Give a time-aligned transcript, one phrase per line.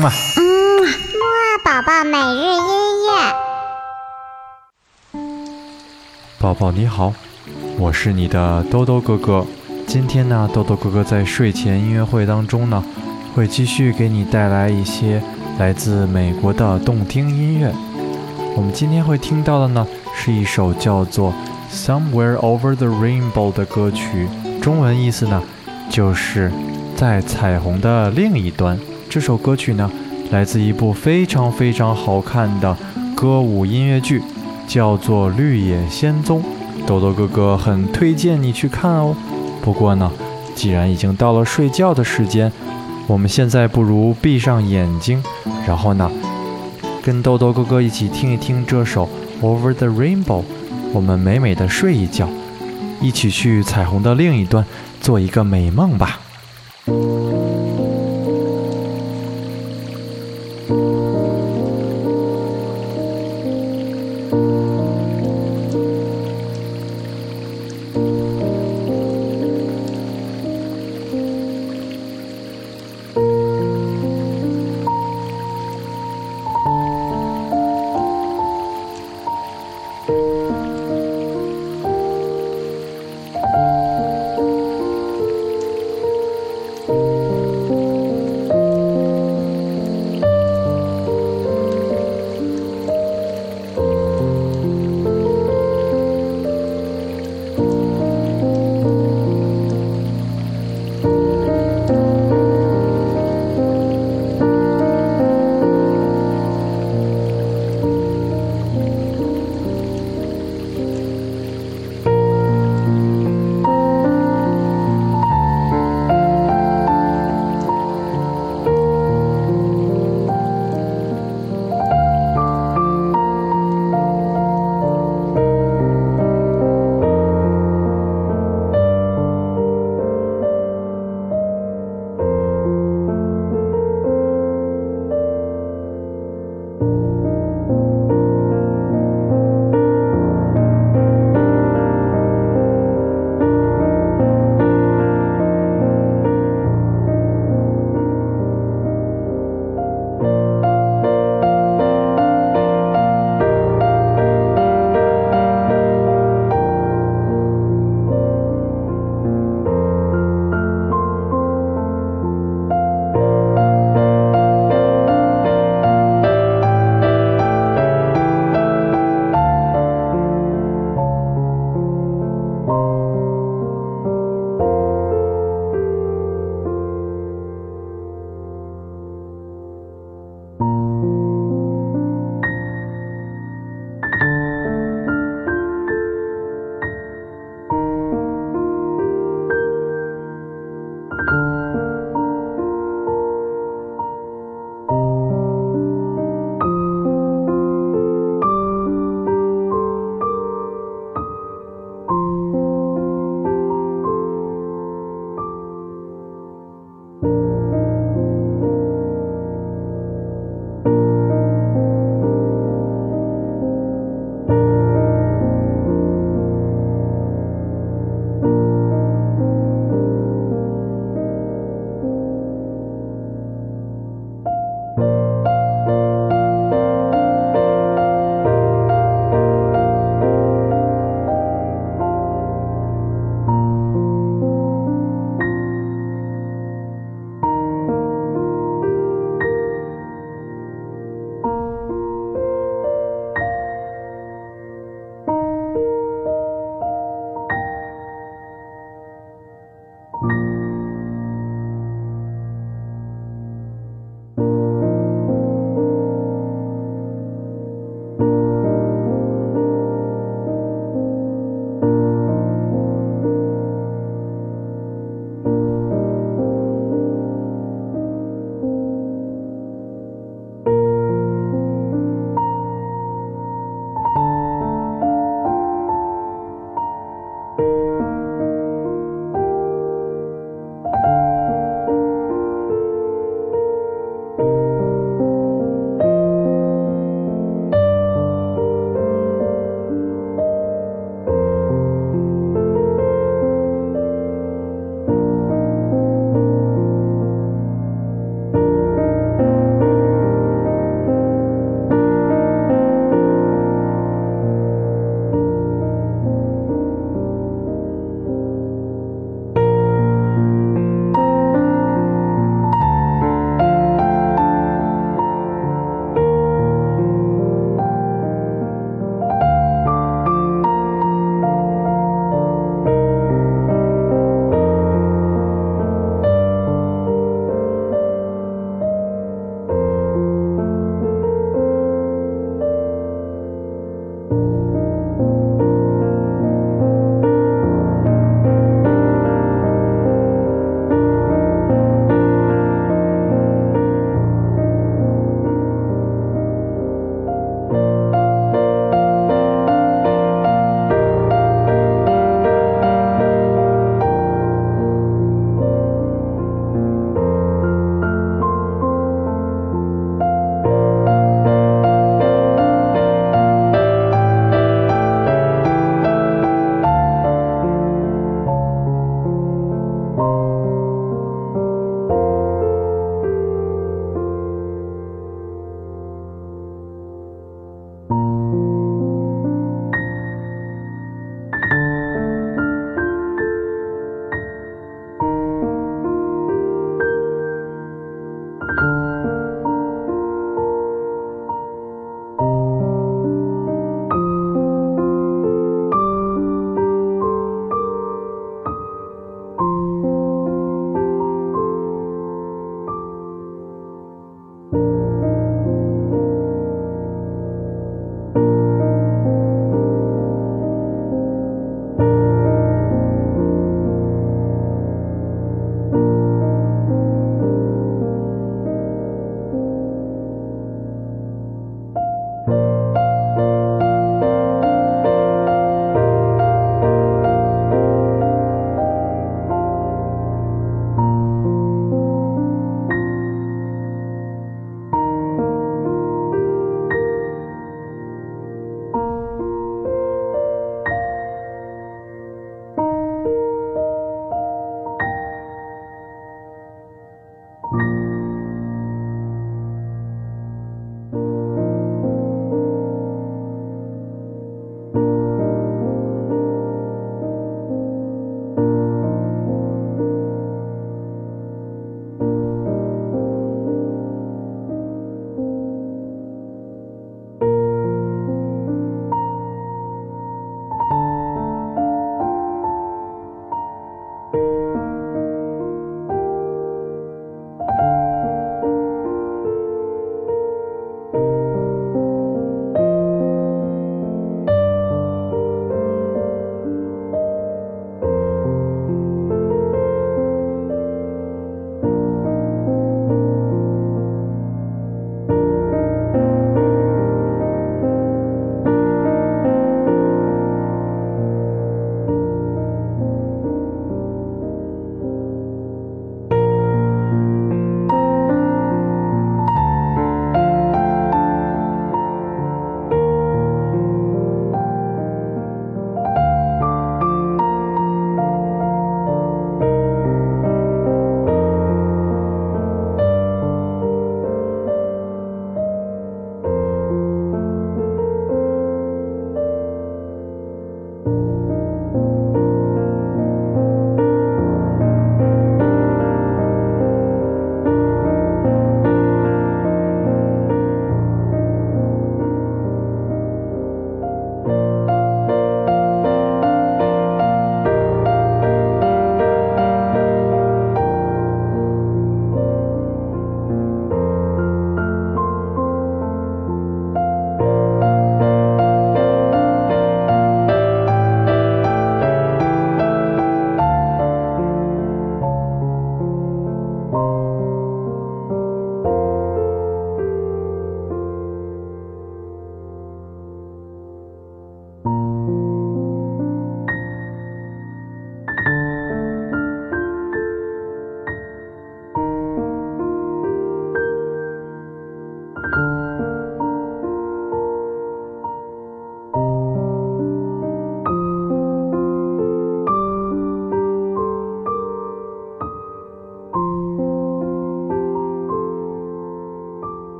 [0.00, 2.64] 嗯啊，嗯，木二宝宝每日音
[3.04, 3.12] 乐。
[6.38, 7.12] 宝宝你好，
[7.78, 9.44] 我是你的兜兜哥哥。
[9.86, 12.82] 今天呢，兜兜哥哥在睡前音乐会当中呢，
[13.34, 15.22] 会继续给你带来一些
[15.58, 17.70] 来自美国的动听音乐。
[18.56, 19.86] 我们今天会听到的呢，
[20.16, 21.34] 是一首叫做
[21.86, 24.26] 《Somewhere Over the Rainbow》的歌曲，
[24.62, 25.42] 中文意思呢，
[25.90, 26.50] 就是
[26.96, 28.78] 在彩虹的另一端。
[29.10, 29.90] 这首歌曲呢，
[30.30, 32.76] 来自一部非常非常好看的
[33.16, 34.22] 歌舞音乐剧，
[34.68, 36.40] 叫做《绿野仙踪》。
[36.86, 39.16] 豆豆哥哥很推荐你去看哦。
[39.60, 40.08] 不过呢，
[40.54, 42.52] 既然已经到了睡觉的时间，
[43.08, 45.20] 我们现在不如闭上眼睛，
[45.66, 46.08] 然后呢，
[47.02, 49.08] 跟豆豆哥哥一起听一听这首
[49.44, 50.24] 《Over the Rainbow》，
[50.92, 52.28] 我们美美的睡一觉，
[53.00, 54.64] 一起去彩虹的另一端
[55.00, 56.20] 做一个美梦吧。